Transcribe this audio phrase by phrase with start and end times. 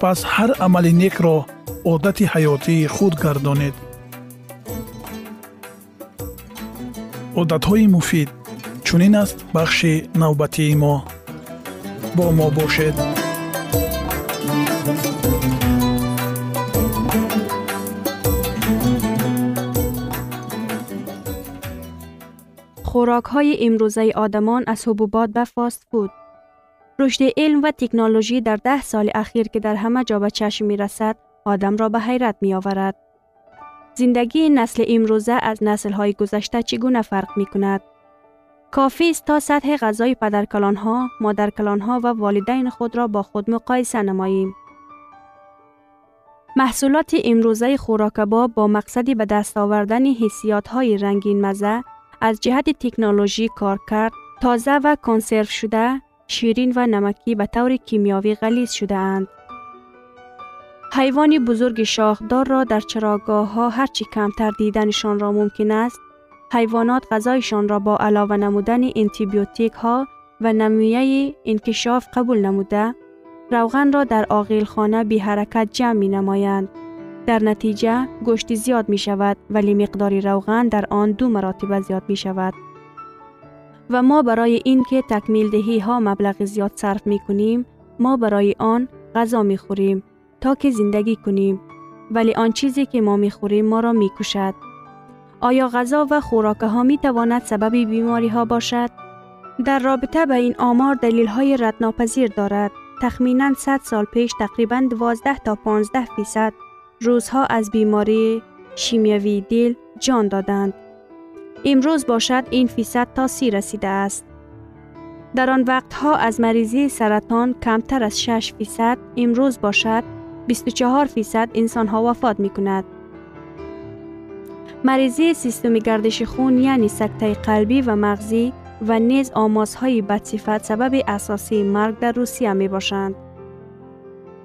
[0.00, 1.36] пас ҳар амали некро
[1.92, 3.76] одати ҳаётии худ гардонед
[7.40, 8.28] одатҳои муфид
[8.86, 10.94] чунин аст бахши навбатии мо
[12.16, 12.96] бо мо бошед
[22.90, 26.10] خوراک های امروزه آدمان از حبوبات به فاست فود
[26.99, 30.77] رشد علم و تکنولوژی در ده سال اخیر که در همه جا به چشم می
[30.77, 32.95] رسد آدم را به حیرت می آورد.
[33.93, 37.81] زندگی نسل امروزه از نسل های گذشته چگونه فرق می کند؟
[38.71, 43.49] کافی است تا سطح غذای پدرکلان ها، مادرکلان ها و والدین خود را با خود
[43.49, 44.55] مقایسه نماییم.
[46.57, 51.83] محصولات امروزه خوراکباب با مقصدی به دست آوردن حسیات های رنگین مزه
[52.21, 58.35] از جهت تکنولوژی کار کرد تازه و کنسرو شده شیرین و نمکی به طور کیمیاوی
[58.35, 59.27] غلیظ شده اند.
[60.93, 65.99] حیوان بزرگ شاخدار را در چراگاه ها هرچی کمتر دیدنشان را ممکن است
[66.53, 70.07] حیوانات غذایشان را با علاوه نمودن انتیبیوتیک ها
[70.41, 72.95] و نمویه انکشاف قبول نموده
[73.51, 76.69] روغن را در آغیل خانه بی حرکت جمع می نمایند.
[77.25, 82.15] در نتیجه گوشت زیاد می شود ولی مقدار روغن در آن دو مراتب زیاد می
[82.15, 82.53] شود.
[83.89, 87.65] و ما برای اینکه تکمیل دهی ها مبلغ زیاد صرف می کنیم
[87.99, 90.03] ما برای آن غذا می خوریم
[90.41, 91.61] تا که زندگی کنیم
[92.11, 94.53] ولی آن چیزی که ما می خوریم ما را می کشد.
[95.41, 98.89] آیا غذا و خوراکه ها می تواند سبب بیماری ها باشد؟
[99.65, 102.71] در رابطه به این آمار دلیل های ردناپذیر دارد.
[103.01, 106.53] تخمینا 100 سال پیش تقریبا 12 تا 15 فیصد
[107.01, 108.41] روزها از بیماری
[108.75, 110.73] شیمیوی دل جان دادند.
[111.65, 114.25] امروز باشد این فیصد تا سی رسیده است.
[115.35, 120.03] در آن وقتها از مریضی سرطان کمتر از 6 فیصد امروز باشد
[120.47, 122.83] 24 فیصد انسان ها وفات می کند.
[124.83, 128.53] مریضی سیستم گردش خون یعنی سکته قلبی و مغزی
[128.87, 133.15] و نیز آمازهای بدصفت سبب اساسی مرگ در روسیه می باشند.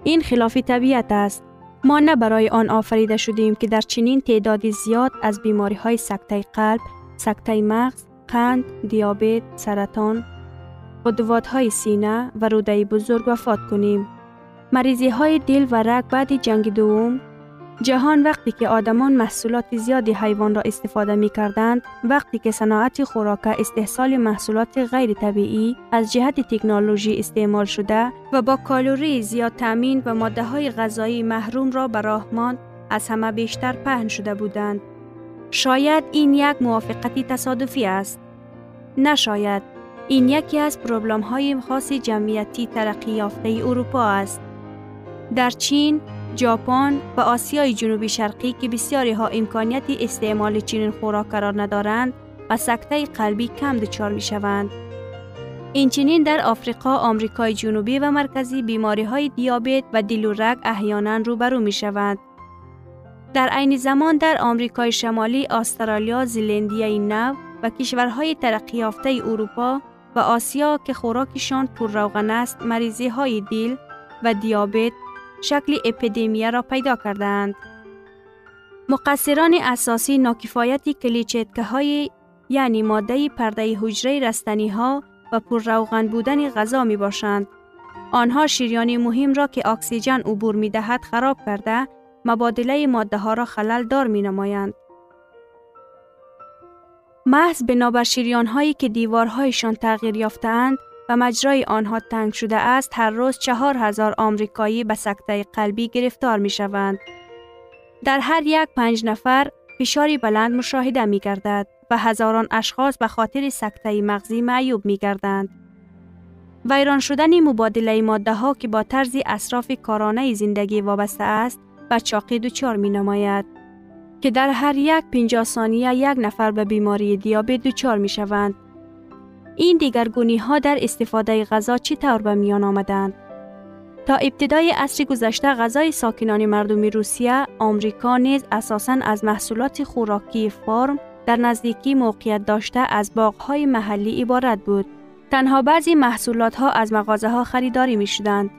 [0.05, 1.44] این خلاف طبیعت است.
[1.84, 6.40] ما نه برای آن آفریده شدیم که در چنین تعدادی زیاد از بیماری های سکته
[6.52, 6.81] قلب،
[7.20, 10.25] سکته مغز، قند، دیابت، سرطان،
[11.05, 14.06] قدوات های سینه و روده بزرگ وفات کنیم.
[14.72, 17.20] مریضی های دل و رگ بعد جنگ دوم
[17.82, 23.46] جهان وقتی که آدمان محصولات زیادی حیوان را استفاده می کردند، وقتی که صناعت خوراک
[23.46, 30.14] استحصال محصولات غیر طبیعی از جهت تکنولوژی استعمال شده و با کالوری زیاد تامین و
[30.14, 32.58] ماده های غذایی محروم را به راه ماند،
[32.90, 34.81] از همه بیشتر پهن شده بودند.
[35.50, 38.20] شاید این یک موافقتی تصادفی است.
[38.99, 39.62] نشاید
[40.08, 44.41] این یکی از پروبلم های خاص جمعیتی ترقی یافته اروپا است.
[45.37, 46.00] در چین،
[46.37, 52.12] ژاپن و آسیای جنوبی شرقی که بسیاری ها امکانیت استعمال چنین خوراک قرار ندارند
[52.50, 54.70] و سکته قلبی کم دچار می شوند.
[55.73, 61.17] اینچنین در آفریقا، آمریکای جنوبی و مرکزی بیماری های دیابت و دل و رگ احیانا
[61.17, 62.19] روبرو می شوند.
[63.35, 69.81] در عین زمان در آمریکای شمالی، استرالیا، زلندیای نو و کشورهای ترقی یافته اروپا
[70.17, 73.77] و آسیا که خوراکشان پر روغن است، مریضی های دل
[74.23, 74.93] و دیابت
[75.43, 77.55] شکل اپیدمیه را پیدا کردند.
[78.88, 82.11] مقصران اساسی ناکفایت کلیچتکه های
[82.49, 87.47] یعنی ماده پرده حجره رستنی ها و پر روغن بودن غذا می باشند.
[88.12, 91.88] آنها شیریان مهم را که اکسیژن عبور می دهد خراب کرده
[92.25, 94.75] مبادله ماده ها را خلل دار می نمایند.
[97.26, 100.78] محض بنابر شیریان هایی که دیوارهایشان تغییر یافتهاند
[101.08, 106.38] و مجرای آنها تنگ شده است هر روز چهار هزار آمریکایی به سکته قلبی گرفتار
[106.38, 106.99] می شوند.
[108.05, 113.49] در هر یک پنج نفر فشاری بلند مشاهده می گردد و هزاران اشخاص به خاطر
[113.49, 115.49] سکته مغزی معیوب می گردند.
[116.64, 121.61] ویران شدن مبادله ماده ها که با طرز اصراف کارانه زندگی وابسته است
[121.91, 123.47] به چاقی دچار می نماید
[124.21, 128.55] که در هر یک پنجاه ثانیه یک نفر به بیماری دیابت دچار می شوند
[129.57, 133.15] این دیگرگونی ها در استفاده غذا چی طور به میان آمدند؟
[134.07, 140.99] تا ابتدای عصر گذشته غذای ساکنان مردمی روسیه، آمریکا نیز اساساً از محصولات خوراکی فرم
[141.27, 144.87] در نزدیکی موقعیت داشته از باغهای محلی عبارت بود.
[145.31, 148.51] تنها بعضی محصولات ها از مغازه ها خریداری می شدند.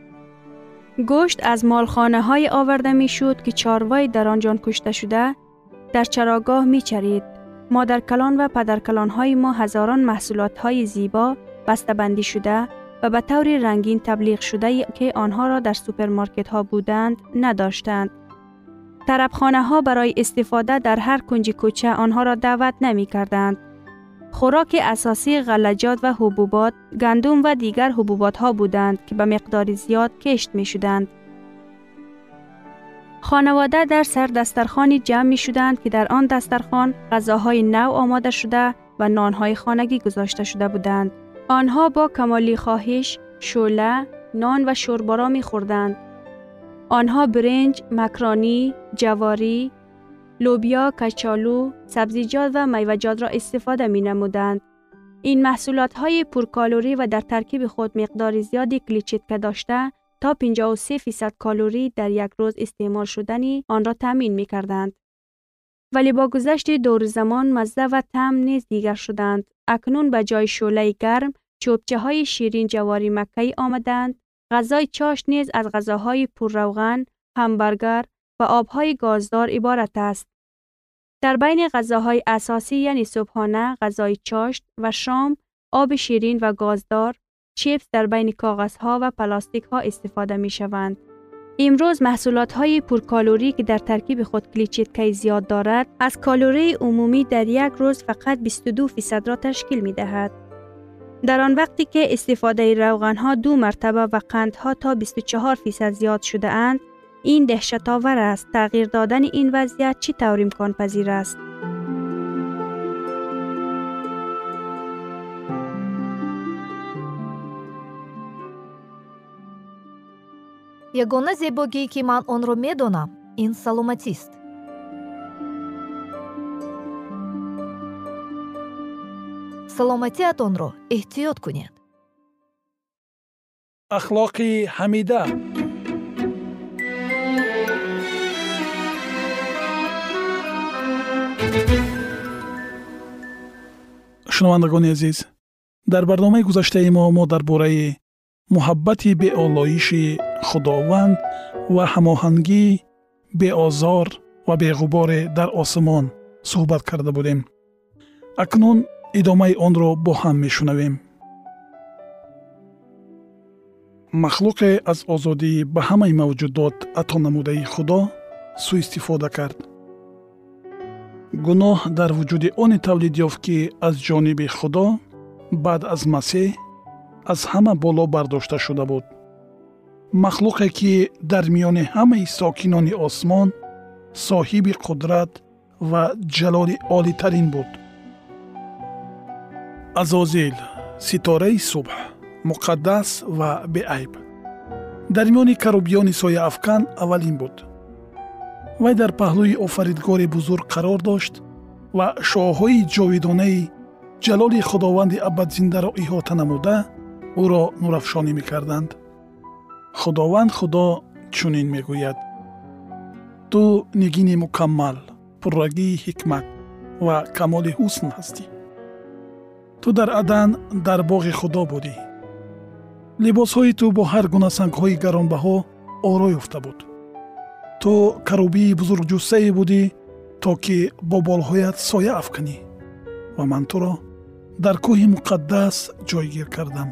[0.97, 5.35] گوشت از مالخانه های آورده می شد که چاروای در آنجان کشته شده
[5.93, 7.23] در چراگاه می چرید.
[7.71, 11.37] مادرکلان و پدرکلان های ما هزاران محصولات های زیبا
[11.97, 12.67] بندی شده
[13.03, 18.09] و به طور رنگین تبلیغ شده که آنها را در سوپرمارکت ها بودند نداشتند.
[19.07, 23.57] طربخانه ها برای استفاده در هر کنج کوچه آنها را دعوت نمی کردند.
[24.31, 30.11] خوراک اساسی غلجات و حبوبات، گندم و دیگر حبوبات ها بودند که به مقدار زیاد
[30.19, 31.07] کشت می شدند.
[33.21, 38.75] خانواده در سر دسترخانی جمع می شدند که در آن دسترخان غذاهای نو آماده شده
[38.99, 41.11] و نانهای خانگی گذاشته شده بودند.
[41.49, 45.97] آنها با کمالی خواهش، شوله، نان و شوربارا می خوردند.
[46.89, 49.71] آنها برنج، مکرانی، جواری،
[50.41, 54.61] لوبیا، کچالو، سبزیجات و میوجات را استفاده می نمودند.
[55.21, 59.91] این محصولات های پرکالوری و در ترکیب خود مقدار زیادی کلیچیتکه داشته
[60.21, 64.93] تا 53 فیصد کالوری در یک روز استعمال شدنی آن را تامین می کردند.
[65.93, 69.43] ولی با گذشت دور زمان مزه و تم نیز دیگر شدند.
[69.67, 74.15] اکنون به جای شوله گرم چوبچه های شیرین جواری مکهی آمدند.
[74.51, 77.05] غذای چاش نیز از غذاهای پرروغن،
[77.37, 78.05] همبرگر
[78.39, 80.30] و آبهای گازدار عبارت است.
[81.21, 85.37] در بین غذاهای اساسی یعنی صبحانه، غذای چاشت و شام،
[85.71, 87.15] آب شیرین و گازدار،
[87.57, 90.97] چیپس در بین کاغذ ها و پلاستیک ها استفاده می شوند.
[91.59, 97.47] امروز محصولات های پرکالوری که در ترکیب خود کلیچیتکی زیاد دارد از کالوری عمومی در
[97.47, 100.31] یک روز فقط 22 فیصد را تشکیل می دهد.
[101.25, 105.91] در آن وقتی که استفاده روغن ها دو مرتبه و قند ها تا 24 فیصد
[105.91, 106.79] زیاد شده اند
[107.23, 108.47] این دهشت آور است.
[108.53, 111.37] تغییر دادن این وضعیت چی طور امکان پذیر است؟
[120.93, 124.31] یگانه زیباگی که من آن را می‌دانم این سلامتی است.
[129.67, 131.71] رو را احتیاط کنید.
[133.91, 135.25] اخلاقی حمیده.
[144.41, 145.27] Шунавандагони азиз.
[145.87, 147.97] Дар барномаи гузаштаи мо мо дар бораи
[148.55, 150.03] муҳаббати беолоиши
[150.47, 151.17] худованд
[151.75, 152.65] ва ҳамоҳангӣ
[153.39, 154.07] беозор
[154.47, 156.05] ва беғуборе дар осмон
[156.51, 157.39] суҳбат карда будем.
[158.43, 158.77] Акнун
[159.19, 160.93] идомаи онро бо ҳам мешунавем.
[164.23, 167.99] Махлуқе аз озодӣ ба ҳамаи мавҷудот ато намудаи худо
[168.65, 169.57] сӯистифода кард
[171.45, 173.57] гуноҳ дар вуҷуди оне тавлид ёфт ки
[173.87, 174.85] аз ҷониби худо
[175.65, 176.49] баъд аз масеҳ
[177.31, 179.05] аз ҳама боло бардошта шуда буд.
[180.23, 180.93] Махлуқе ки
[181.31, 183.47] дар миёни ҳамаи сокинони осмон
[184.27, 185.31] соҳиби қудрат
[185.91, 186.03] ва
[186.37, 187.69] ҷалоли олитарин буд.
[190.01, 190.57] Азозил
[191.07, 191.91] ситораи субҳ
[192.49, 194.13] муқаддас ва беайб.
[195.15, 197.55] Дар миёни карубиёни сояафкан аввалин буд
[198.83, 201.33] вай дар паҳлӯи офаридгори бузург қарор дошт
[201.97, 203.59] ва шоҳҳои ҷовидонаи
[204.25, 206.77] ҷалоли худованди абадзиндаро иҳота намуда
[207.43, 208.89] ӯро нурафшонӣ мекарданд.
[210.01, 210.85] Худованд худо
[211.35, 212.17] чунин мегӯяд.
[213.51, 213.61] Ту
[214.01, 214.97] нигини мукаммал
[215.41, 216.45] пуррагии ҳикмат
[217.05, 218.45] ва камоли ҳусн ҳастӣ
[219.81, 220.49] ту дар адан
[220.87, 221.95] дар боғи худо будӣ.
[223.23, 225.55] Либосҳои ту бо ҳар гуна сангҳои гаронбаҳо
[226.11, 226.79] оро ёфта буд
[227.81, 227.93] ту
[228.27, 229.83] карубии бузургҷуссае будӣ
[230.43, 230.77] то ки
[231.09, 232.57] бо болҳоят соя афканӣ.
[233.37, 233.93] Ва ман туро
[234.63, 235.75] дар кӯҳи муқаддас
[236.09, 236.89] ҷойгир кардам.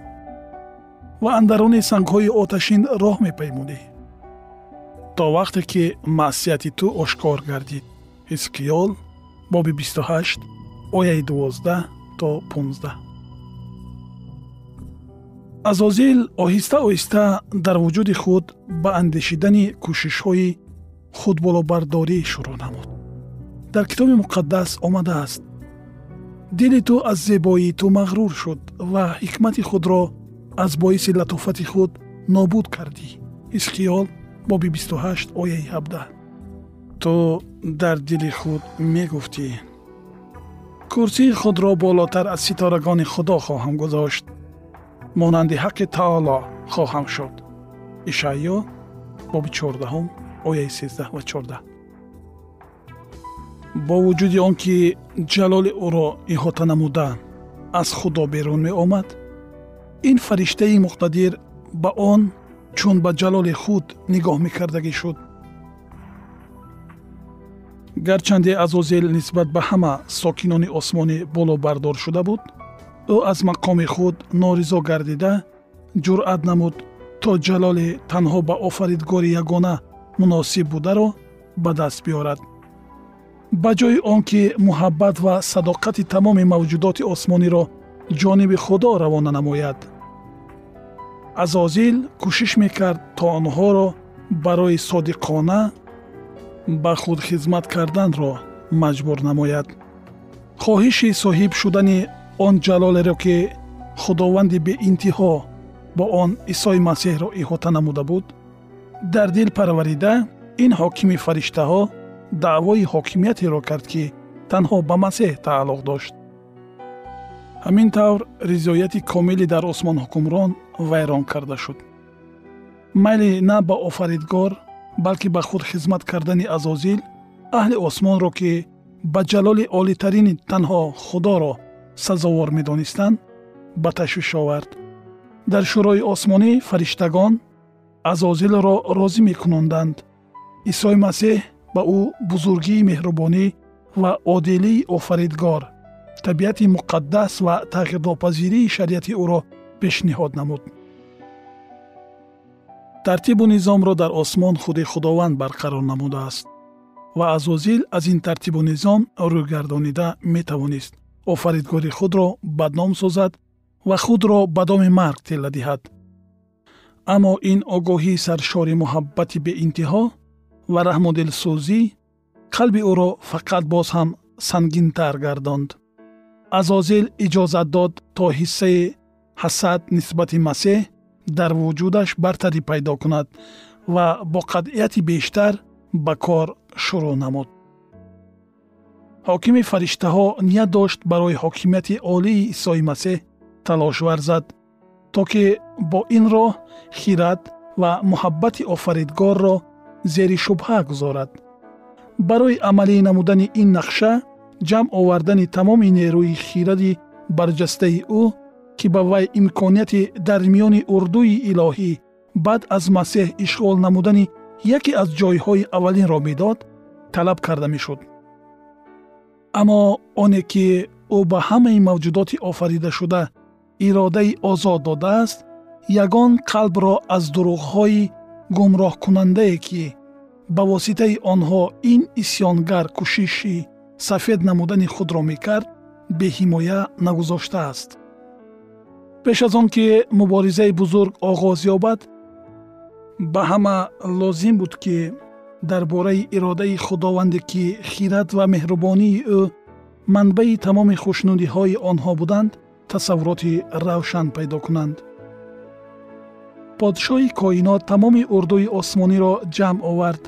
[1.24, 3.80] Ва андарони сангҳои оташин роҳ мепаймудӣ.
[5.18, 5.84] То вақте ки
[6.20, 7.86] маъсияти ту ошкор гардид
[8.32, 8.90] ҳизқиёл
[9.54, 10.42] боби 28
[11.00, 11.78] ояи 12
[12.20, 13.10] то 15
[15.72, 17.24] азозил оҳиста оҳиста
[17.66, 18.46] дар вуҷуди худ
[18.84, 20.50] ба андешидани кӯшишҳои
[21.20, 22.90] худболобардорӣ шурӯъ намуд
[23.74, 25.42] дар китоби муқаддас омадааст
[26.52, 28.62] дили ту аз зебоии ту мағрур шуд
[28.92, 30.02] ва ҳикмати худро
[30.64, 31.92] аз боиси латофати худ
[32.36, 33.10] нобуд кардӣ
[33.56, 34.08] ҳизқиёл
[34.50, 36.08] боби 28 ояи 17
[37.00, 39.48] ту дар дили худ мегуфтӣ
[40.94, 44.26] курсии худро болотар аз ситорагони худо хоҳам гузошт
[45.16, 46.38] монанди ҳаққи таоло
[46.74, 47.34] хоҳам шуд
[48.12, 48.58] ишаъё
[49.34, 50.10] боби 14
[50.46, 51.60] ояи 13 ва 14
[53.76, 54.98] бо вуҷуди он ки
[55.34, 57.08] ҷалоли ӯро иҳота намуда
[57.74, 59.08] аз худо берун меомад
[60.10, 61.32] ин фариштаи муқтадир
[61.74, 62.22] ба он
[62.78, 65.18] чун ба ҷалоли худ нигоҳ мекардагӣ шуд.
[68.08, 72.42] Гарчанде азозел нисбат ба ҳама сокинони осмонӣ болобардор шуда буд
[73.16, 75.34] ӯ аз мақоми худ норизо гардида
[76.06, 76.76] ҷуръат намуд
[77.22, 79.76] то ҷалоли танҳо ба офаридгори ягона
[80.20, 81.08] муносиб бударо
[81.64, 82.40] ба даст биёрад.
[83.64, 87.64] Ба ҷои он ки муҳаббат ва садоқати тамоми мавҷудоти осмониро
[88.20, 89.78] ҷониби худо равона намояд.
[91.44, 93.88] Азозил кӯшиш мекард то онҳоро
[94.46, 95.60] барои содиқона
[96.84, 98.32] ба худ хизмат карданро
[98.82, 99.68] маҷбур намояд.
[100.64, 102.00] Хоҳиши соҳиб шудани
[102.46, 103.36] он ҷалолеро ки
[104.02, 105.34] худованди беинтиҳо
[105.98, 108.26] бо он исои масеҳро иҳота намуда буд
[109.02, 110.28] дар дил парварида
[110.58, 111.82] ин ҳокими фариштаҳо
[112.44, 114.04] даъвои ҳокимиятеро кард ки
[114.52, 116.14] танҳо ба масеҳ тааллуқ дошт.
[117.66, 120.52] Ҳамин тавр ризояти комилӣ дар осмон ҳукмрон
[120.90, 121.78] вайрон карда шуд.
[123.04, 124.52] Майли на ба офаридгор
[125.06, 127.00] балки ба худ хизмат кардани азозил
[127.60, 128.52] аҳли осмонро ки
[129.14, 131.54] ба ҷалоли олитарини танҳо худоро
[132.06, 133.20] сазовор медонистанд
[133.84, 134.70] ба ташвиш овард.
[135.52, 137.34] Дар шӯрои осмонӣ фариштагон
[138.04, 139.96] азозилро розӣ мекунонданд.
[140.72, 141.38] Исои масеҳ
[141.76, 143.46] ба ӯ бузургии меҳрубонӣ
[144.02, 145.64] ва одилии офаридгор
[146.24, 149.40] табиати муқаддас ва тағйирнопазирии шариати ӯро
[149.82, 150.62] пешниҳод намуд.
[153.06, 156.46] Тартибу низомро дар осмон худи худованд барқарор намудааст
[157.16, 160.94] ва азозил аз ин тартибу низом рӯйгардонида метавонист.
[161.26, 163.34] Офаридгори худро бадном созад
[163.86, 165.82] ва худро ба доми марг тилла диҳад
[167.16, 170.04] аммо ин огоҳии саршори муҳаббати беинтиҳо
[170.74, 171.82] ва раҳмудилсӯзӣ
[172.56, 174.10] қалби ӯро фақат боз ҳам
[174.50, 175.70] сангинтар гардонд.
[176.60, 178.82] Азозил иҷозат дод то ҳиссаи
[179.42, 180.80] ҳасад нисбати масеҳ
[181.38, 183.28] дар вуҷудаш бартарӣ пайдо кунад
[183.94, 185.54] ва бо қатъияти бештар
[186.06, 186.48] ба кор
[186.84, 187.48] шурӯъ намуд.
[189.30, 193.18] Ҳокими фариштаҳо ният дошт барои ҳокимияти олии исои масеҳ
[193.68, 194.46] талош варзад
[195.14, 195.44] то ки
[195.92, 196.52] бо ин роҳ
[197.00, 197.42] хират
[197.82, 199.56] ва муҳаббати офаридгорро
[200.14, 201.30] зери шубҳа гузорад.
[202.30, 204.12] Барои амалӣ намудани ин нақша
[204.70, 206.92] ҷамъ овардани тамоми нерӯи хиради
[207.38, 208.24] барҷастаи ӯ
[208.78, 211.92] ки ба вай имконияти дар миёни урдуи илоҳӣ
[212.46, 214.26] баъд аз масеҳ ишғол намудани
[214.78, 216.58] яке аз ҷойҳои аввалинро медод
[217.14, 218.00] талаб карда мешуд.
[219.60, 219.80] Аммо
[220.24, 220.66] оне ки
[221.18, 223.22] ӯ ба ҳамаи мавҷудоти офаридашуда
[223.88, 225.40] иродаи озод додааст
[226.04, 228.12] ягон қалбро аз дурӯғҳои
[228.58, 229.84] гумроҳкунандае ки
[230.56, 233.58] ба воситаи онҳо ин исьёнгар кӯшиши
[234.08, 235.68] сафед намудани худро мекард
[236.20, 237.90] беҳимоя нагузоштааст.
[239.24, 239.86] Пеш аз он ки
[240.20, 242.00] муборизаи бузург оғоз ёбад
[243.34, 243.78] ба ҳама
[244.20, 244.98] лозим буд ки
[245.62, 249.42] дар бораи иродаи худованде ки хират ва меҳрубонии ӯ
[250.16, 252.52] манбаи тамоми хушнудиҳои онҳо буданд
[252.92, 253.54] тасаввуроти
[253.86, 254.98] равшан пайдо кунанд.
[256.80, 260.24] Подшоҳи коинот тамоми урдуи осмониро ҷамъ овард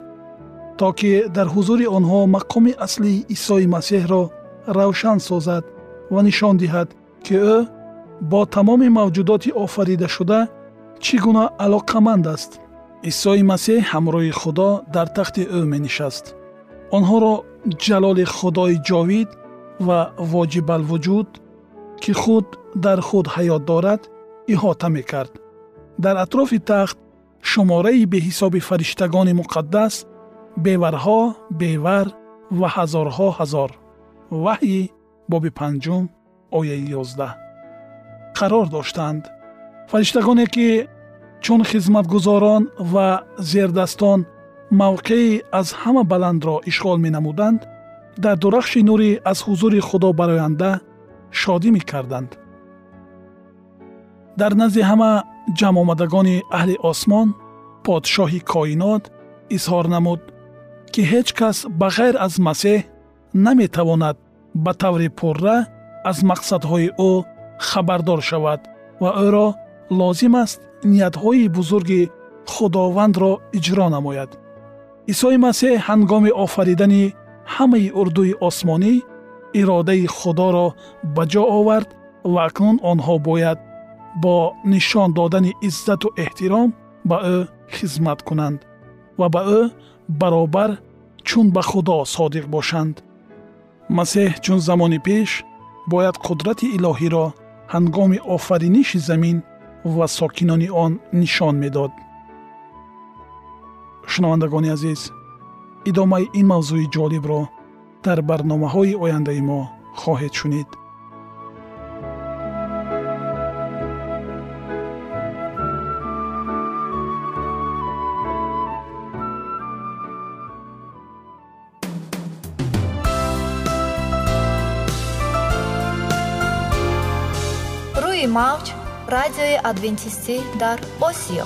[0.80, 4.24] то ки дар ҳузури онҳо мақоми аслии исои масеҳро
[4.78, 5.64] равшан созад
[6.14, 6.90] ва нишон диҳад
[7.26, 7.58] ки ӯ
[8.32, 10.40] бо тамоми мавҷудоти офаридашуда
[11.04, 12.52] чӣ гуна алоқаманд аст.
[13.12, 16.26] Исои масеҳ ҳамроҳи худо дар тахти ӯ менишаст.
[16.98, 17.34] Онҳоро
[17.86, 19.30] ҷалоли худои ҷовид
[19.88, 20.00] ва
[20.32, 21.30] воҷибалвуҷуд
[22.04, 22.48] ки худ
[22.86, 24.02] дар худ ҳаёт дорад
[24.54, 25.34] иҳота мекард.
[26.04, 26.98] Дар атрофи тахт
[27.50, 29.94] шумораи беҳисоби фариштагони муқаддас
[30.66, 31.22] беварҳо
[31.62, 32.08] бевар
[32.60, 33.72] ва ҳазорҳо ҳазор.
[34.44, 34.82] Ваҳйи
[35.32, 36.04] боби панҷум
[36.58, 37.32] ояи ёздаҳ.
[38.38, 39.24] Қарор доштанд.
[39.92, 40.68] Фариштагоне ки
[41.46, 43.08] чун хизматгузорон ва
[43.52, 44.20] зердастон
[44.82, 47.62] мавқеи аз ҳама баландро ишғол менамуданд
[48.24, 50.72] дар дурахши нурӣ аз ҳузури худо бароянда
[51.40, 52.32] шодӣ мекарданд.
[54.40, 55.12] Дар назди ҳама
[55.60, 57.28] ҷамъомадагони аҳли осмон
[57.86, 59.04] подшоҳи коинот
[59.56, 60.22] изҳор намуд
[60.94, 62.80] ки ҳеҷ кас ба ғайр аз масеҳ
[63.46, 64.18] наметавонад
[64.64, 65.58] ба таври пурра
[66.10, 67.12] аз мақсадҳои ӯ
[67.70, 68.62] хабардор шавад
[69.02, 69.48] ва ӯро
[70.00, 70.60] лозим аст
[70.92, 72.02] ниятҳои бузурги
[72.54, 74.32] худовандро иҷро намояд.
[75.12, 77.04] Исои масеҳ ҳангоми офаридани
[77.56, 78.94] ҳамаи урдуи осмонӣ
[79.60, 80.68] иродаи худоро
[81.16, 81.90] ба ҷо овард
[82.34, 83.60] ва акнун онҳо бояд
[84.24, 84.36] бо
[84.72, 86.70] нишон додани иззату эҳтиром
[87.10, 87.38] ба ӯ
[87.76, 88.60] хизмат кунанд
[89.20, 89.62] ва ба ӯ
[90.20, 90.72] баробар
[91.28, 92.96] чун ба худо содиқ бошанд.
[93.98, 95.30] Масеҳ чун замони пеш
[95.92, 97.26] бояд қудрати илоҳиро
[97.74, 99.38] ҳангоми офариниши замин
[99.96, 101.92] ва сокинони он нишон медод.
[104.12, 105.02] Шунавандагони азиз
[105.90, 107.42] идомаи ин мавзӯи ҷолибро
[108.06, 109.60] дар барномаҳои ояндаи мо
[110.02, 110.70] хоҳед шунид.
[128.04, 128.66] Рӯи мавҷ
[129.16, 130.78] радиои адвентистӣ дар
[131.10, 131.46] осиё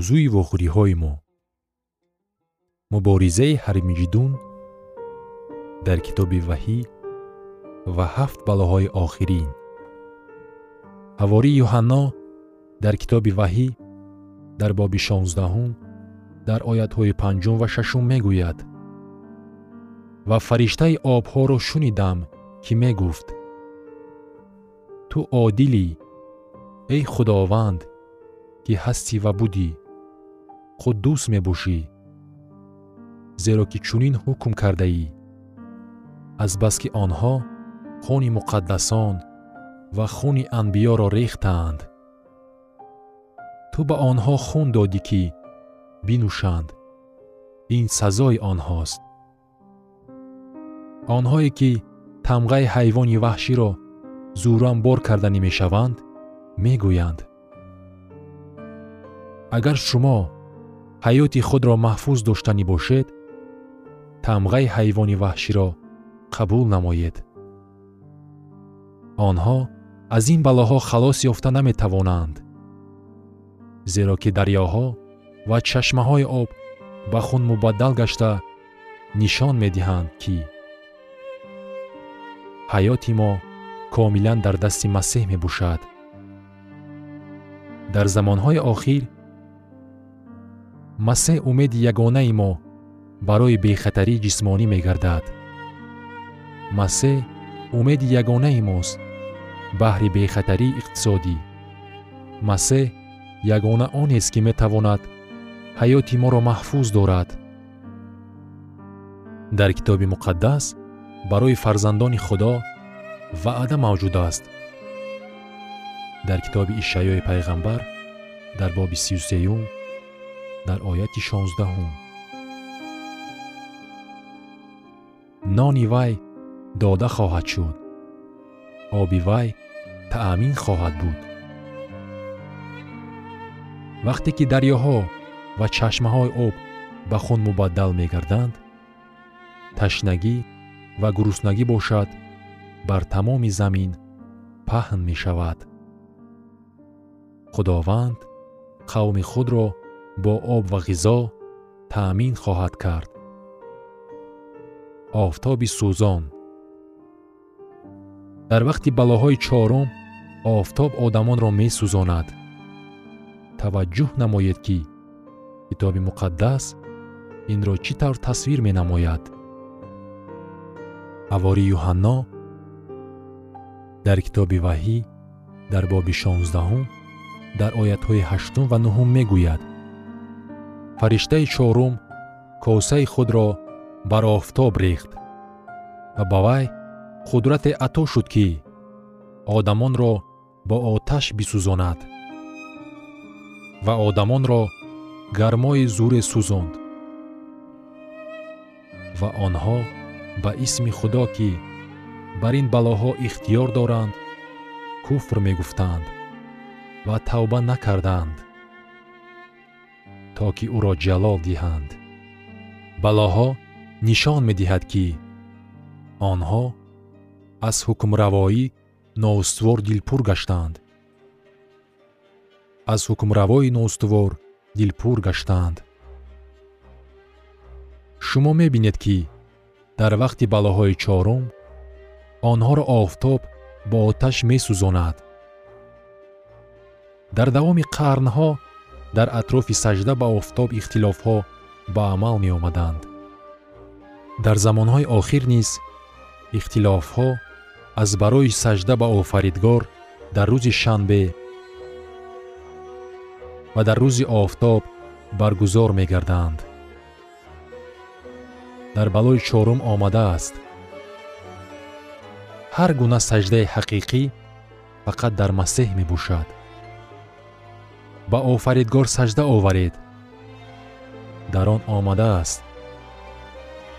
[0.00, 1.12] мавзӯи вохӯриҳои мо.
[2.92, 4.32] Муборизаи ҳармиҷидун
[5.86, 6.78] дар китоби ваҳӣ
[7.96, 9.48] ва ҳафт балоҳои охирин.
[11.20, 12.02] Ҳавории юҳанно
[12.84, 13.68] дар китоби ваҳӣ
[14.60, 15.70] дар боби шонздаҳум
[16.48, 18.58] дар оятҳои панҷум ва шашум мегӯяд
[20.28, 22.18] ва фариштаи обҳоро шунидам
[22.64, 23.26] ки мегуфт.
[25.10, 25.86] Ту одилӣ
[26.94, 27.80] эй худованд
[28.64, 29.70] ки ҳастӣ ва будӣ
[30.82, 31.78] қуддус мебошӣ
[33.44, 35.04] зеро ки чунин ҳукм кардаӣ
[36.44, 37.34] азбаски онҳо
[38.04, 39.16] хуни муқаддасон
[39.96, 41.80] ва хуни анбиёро рехтаанд.
[43.72, 45.22] Ту ба онҳо хун додӣ ки
[46.06, 46.68] бинӯшанд.
[47.76, 49.00] Ин сазои онҳост.
[51.16, 51.70] Онҳое ки
[52.26, 53.70] тамғаи ҳайвони ваҳширо
[54.42, 55.96] зӯран бор карданӣ мешаванд
[56.64, 57.20] мегӯянд.
[59.56, 60.18] Агар шумо
[61.06, 63.06] ҳаёти худро маҳфуз доштанӣ бошед
[64.26, 65.68] тамғаи ҳайвони ваҳширо
[66.36, 67.16] қабул намоед.
[69.28, 69.58] Онҳо
[70.16, 72.36] аз ин балоҳо халос ёфта наметавонанд
[73.94, 74.86] зеро ки дарёҳо
[75.50, 76.48] ва чашмаҳои об
[77.12, 78.30] ба хун мубаддал гашта
[79.20, 80.36] нишон медиҳанд ки
[82.72, 83.30] ҳаёти мо
[83.96, 85.80] комилан дар дасти масеҳ мебошад.
[87.94, 89.02] Дар замонҳои охир
[91.08, 92.50] масеҳ умеди ягонаи мо
[93.28, 95.24] барои бехатарии ҷисмонӣ мегардад
[96.78, 97.18] масеҳ
[97.78, 98.94] умеди ягонаи мост
[99.80, 101.36] баҳри бехатарии иқтисодӣ
[102.48, 102.86] масеҳ
[103.56, 105.00] ягона онест ки метавонад
[105.80, 107.28] ҳаёти моро маҳфуз дорад
[109.58, 110.64] дар китоби муқаддас
[111.30, 112.52] барои фарзандони худо
[113.44, 114.42] ваъда мавҷуд аст
[116.28, 117.80] дар китоби ишаъёи пайғамбар
[118.58, 119.62] дар боби сиюсеюм
[120.68, 121.92] дар ояти шонздаҳум.
[125.56, 126.12] Нони вай
[126.82, 127.76] дода хоҳад шуд.
[129.00, 129.48] Оби вай
[130.12, 131.18] таъмин хоҳад буд.
[134.06, 134.98] Вақте ки дарёҳо
[135.58, 136.54] ва чашмаҳои об
[137.10, 138.54] ба хун мубаддал мегарданд
[139.78, 140.36] ташнагӣ
[141.00, 142.08] ва гуруснагӣ бошад
[142.88, 143.92] бар тамоми замин
[144.68, 145.58] паҳн мешавад.
[147.54, 148.18] Худованд
[148.92, 149.66] қавми худро
[150.22, 151.18] бо об ва ғизо
[151.92, 153.10] таъмин хоҳад кард.
[155.12, 156.22] Офтоби сӯзон.
[158.50, 159.88] Дар вақти балоҳои чорум
[160.58, 162.26] офтоб одамонро месӯзонад.
[163.60, 164.78] Таваҷҷӯҳ намоед ки
[165.68, 166.64] китоби муқаддас
[167.52, 169.22] инро чӣ тавр тасвир менамояд?
[171.32, 172.16] Ҳавори юҳанно
[174.06, 174.98] дар китоби ваҳӣ
[175.72, 176.82] дар боби шонздаҳум
[177.60, 179.62] дар оятҳои ҳаштум ва нуҳум мегӯяд
[181.00, 181.94] фариштаи чорум
[182.60, 183.48] косаи худро
[184.04, 185.10] бар офтоб рехт.
[186.18, 186.64] Ва ба вай
[187.28, 188.62] қудрате ато шуд ки
[189.46, 190.14] одамонро
[190.68, 191.98] бо оташ бисӯзонад
[193.86, 194.62] ва одамонро
[195.38, 196.72] гармои зӯре сӯзонд.
[199.20, 199.78] Ва онҳо
[200.42, 201.50] ба исми худо ки
[202.42, 204.14] бар ин балоҳо ихтиёр доранд
[205.06, 206.04] куфр мегуфтанд
[207.06, 208.36] ва тавба накарданд
[210.40, 211.90] то ки ӯро ҷалол диҳанд.
[213.02, 213.48] Балоҳо
[214.08, 215.06] нишон медиҳад ки
[216.32, 216.64] онҳо
[217.68, 218.64] аз ҳукмравоӣ
[219.24, 220.74] ноустувор дилпур гаштаанд.
[222.92, 224.30] Аз ҳукмравои ноустувор
[224.78, 225.76] дилпур гаштаанд.
[228.26, 229.18] Шумо мебинед ки
[230.00, 231.44] дар вақти балоҳои чорум
[232.52, 233.40] онҳоро офтоб
[233.90, 235.16] бо оташ месӯзонад.
[237.36, 238.50] Дар давоми қарнҳо
[239.16, 241.36] дар атрофи сажда ба офтоб ихтилофҳо
[241.94, 243.02] ба амал меомаданд.
[244.44, 245.68] Дар замонҳои охир низ
[246.58, 247.28] ихтилофҳо
[248.02, 249.82] аз барои сажда ба офаридгор
[250.36, 251.22] дар рӯзи шанбе
[253.74, 254.82] ва дар рӯзи офтоб
[255.40, 256.58] баргузор мегарданд.
[258.96, 260.54] Дар балои чорум омадааст
[262.76, 264.22] ҳар гуна саҷдаи ҳақиқӣ
[265.06, 266.46] фақат дар масеҳ мебошад
[268.30, 269.94] ба офаридгор саҷда оваред.
[271.54, 272.62] Дар он омадааст.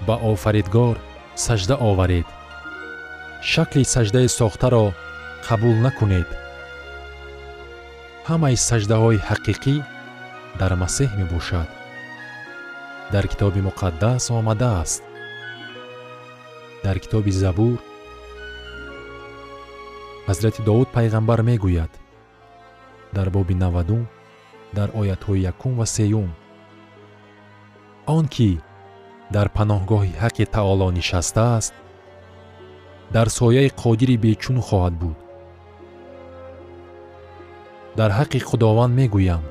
[0.07, 0.95] Ба офаридгор
[1.45, 2.27] саҷда оваред.
[3.51, 4.85] Шакли саҷдаи сохтаро
[5.47, 6.29] қабул накунед.
[8.29, 9.75] Ҳамаи саҷдаҳои ҳақиқӣ
[10.59, 11.69] дар масеҳ мебошад.
[13.13, 15.01] Дар китоби муқаддас омадааст.
[16.85, 17.77] Дар китоби забур
[20.27, 21.91] ҳазрати довуд пайғамбар мегӯяд.
[23.15, 24.03] Дар боби навадум
[24.77, 26.29] дар оятҳои якум ва сеюм.
[28.15, 28.49] Он ки
[29.35, 31.73] дар паноҳгоҳи ҳаққи таоло нишастааст
[33.15, 35.17] дар сояи қодири бечун хоҳад буд.
[37.99, 39.43] Дар ҳаққи худованд мегӯям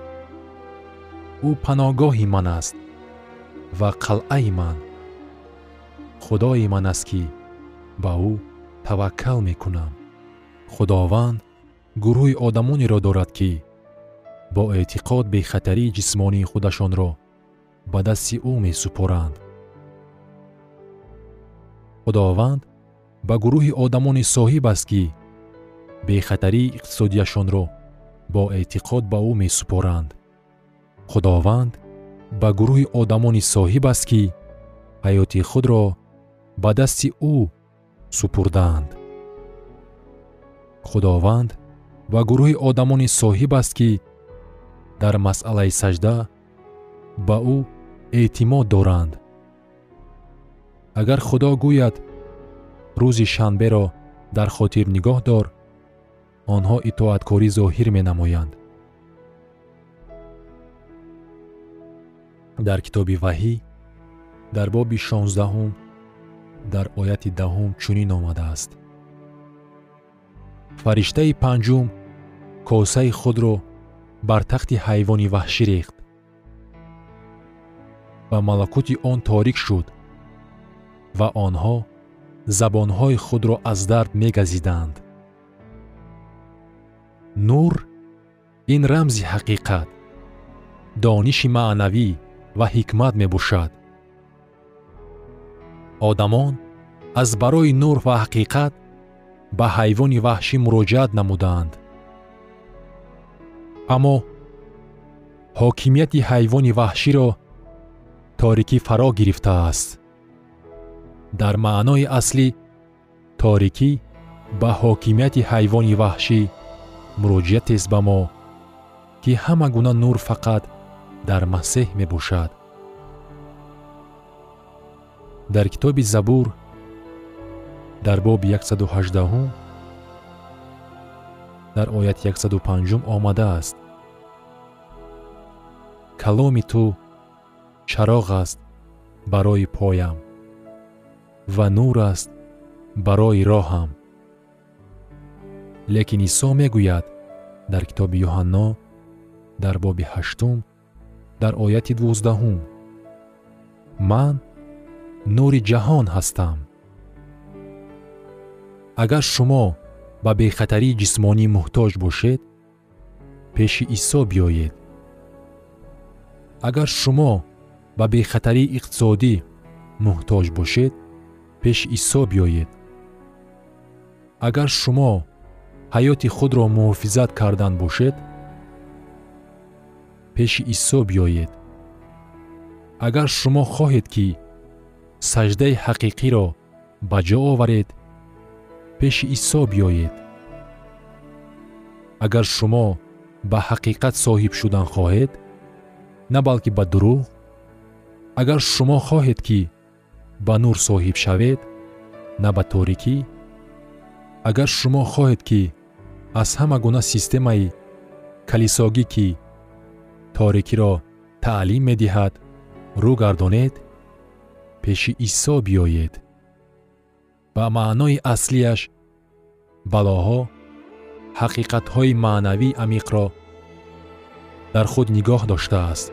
[1.49, 2.75] ӯ паноҳгоҳи ман аст
[3.79, 4.77] ва қалъаи ман.
[6.25, 7.23] Худои ман аст ки
[8.03, 8.33] ба ӯ
[8.87, 9.93] таваккал мекунам.
[10.75, 11.39] Худованд
[12.05, 13.53] гурӯҳи одамонеро дорад ки
[14.55, 17.11] бо эътиқод бехатарии ҷисмонии худашонро
[17.93, 19.35] ба дасти ӯ месупоранд.
[22.05, 22.63] Худованд
[23.29, 25.03] ба гурӯҳи одамони соҳиб аст ки
[26.09, 27.65] бехатарии иқтисодияшонро
[28.35, 30.11] бо эътиқод ба ӯ месупоранд.
[31.11, 31.73] Худованд
[32.41, 34.23] ба гурӯҳи одамони соҳиб аст ки
[35.05, 35.83] ҳаёти худро
[36.63, 37.35] ба дасти ӯ
[38.19, 38.89] супурдаанд.
[40.91, 41.51] Худованд
[42.13, 43.91] ва гурӯҳи одамони соҳиб аст ки
[45.03, 46.15] дар масъалаи саҷда
[47.29, 47.59] ба ӯ
[48.21, 49.13] эътимод доранд.
[51.01, 51.97] Агар худо гӯяд
[53.01, 53.85] рӯзи шанберо
[54.37, 55.47] дар хотир нигоҳ дор
[56.57, 58.53] онҳо итоаткорӣ зоҳир менамоянд.
[62.69, 63.55] Дар китоби ваҳӣ
[64.57, 65.71] дар боби шонздаҳум
[66.75, 68.71] дар ояти даҳум чунин омадааст.
[70.83, 71.87] Фариштаи панҷум
[72.69, 73.55] косаи худро
[74.29, 75.95] бар тахти ҳайвони ваҳшӣ рехт.
[78.31, 79.87] Ва малакути он торик шуд
[81.19, 81.77] ва онҳо
[82.59, 84.95] забонҳои худро аз дард мегазиданд.
[87.49, 87.75] Нур
[88.75, 89.89] ин рамзи ҳақиқат
[91.05, 92.09] дониши маънавӣ
[92.59, 93.71] ва ҳикмат мебошад.
[96.11, 96.55] Одамон
[97.23, 98.73] аз барои нур ва ҳақиқат
[99.59, 101.73] ба ҳайвони ваҳшӣ муроҷиат намуданд
[103.95, 104.17] аммо
[105.61, 107.29] ҳокимияти ҳайвони ваҳширо
[108.41, 109.89] торикӣ фаро гирифтааст.
[111.41, 112.47] Дар маънои аслӣ
[113.41, 113.91] торикӣ
[114.61, 116.41] ба ҳокимияти ҳайвони ваҳшӣ
[117.21, 118.21] муроҷиатест ба мо
[119.23, 120.63] ки ҳама гуна нур фақат
[121.29, 122.51] дар масеҳ мебошад.
[125.55, 126.47] Дар китоби забур
[128.07, 129.60] дар боби 118
[131.77, 133.77] дар ояти 105 омадааст.
[136.19, 136.97] Каломи ту
[137.87, 138.59] чароғ аст
[139.27, 140.17] барои поям
[141.49, 142.31] ва нур аст
[142.97, 143.91] барои роҳам.
[145.89, 147.07] Лекин исо мегӯяд
[147.73, 148.77] дар китоби юҳанно
[149.65, 150.59] дар боби ҳаштум
[151.43, 152.59] дар ояти дувоздаҳум
[154.11, 154.35] ман
[155.37, 156.59] нури ҷаҳон ҳастам.
[159.03, 159.65] Агар шумо
[160.25, 162.41] ба бехатарии ҷисмонӣ муҳтоҷ бошед
[163.55, 164.75] пеши исо биёед.
[166.69, 167.33] Агар шумо
[167.99, 169.35] ба бехатарии иқтисодӣ
[170.07, 170.93] муҳтоҷ бошед
[171.63, 172.71] пеши исо биёед.
[174.49, 175.13] Агар шумо
[175.95, 178.15] ҳаёти худро муҳофизат кардан бошед
[180.35, 181.51] пеши исо биёед.
[183.07, 184.27] Агар шумо хоҳед ки
[185.31, 186.47] саҷдаи ҳақиқиро
[187.11, 187.89] ба ҷо оваред
[189.01, 190.15] пеши исо биёед
[192.25, 192.87] агар шумо
[193.51, 195.33] ба ҳақиқат соҳиб шудан хоҳед
[196.35, 197.23] на балки ба дурӯғ
[198.41, 199.61] агар шумо хоҳед ки
[200.47, 201.61] ба нур соҳиб шавед
[202.43, 203.17] на ба торикӣ
[204.49, 205.63] агар шумо хоҳед ки
[206.41, 207.67] аз ҳама гуна системаи
[208.51, 209.29] калисогӣ ки
[210.37, 210.93] торикиро
[211.45, 212.33] таълим медиҳад
[213.03, 213.75] рӯ гардонед
[214.83, 216.15] пеши исо биёед
[217.55, 218.81] ба маънои аслияш
[219.93, 220.41] балоҳо
[221.41, 223.27] ҳақиқатҳои маънавии амиқро
[224.75, 226.13] дар худ нигоҳ доштааст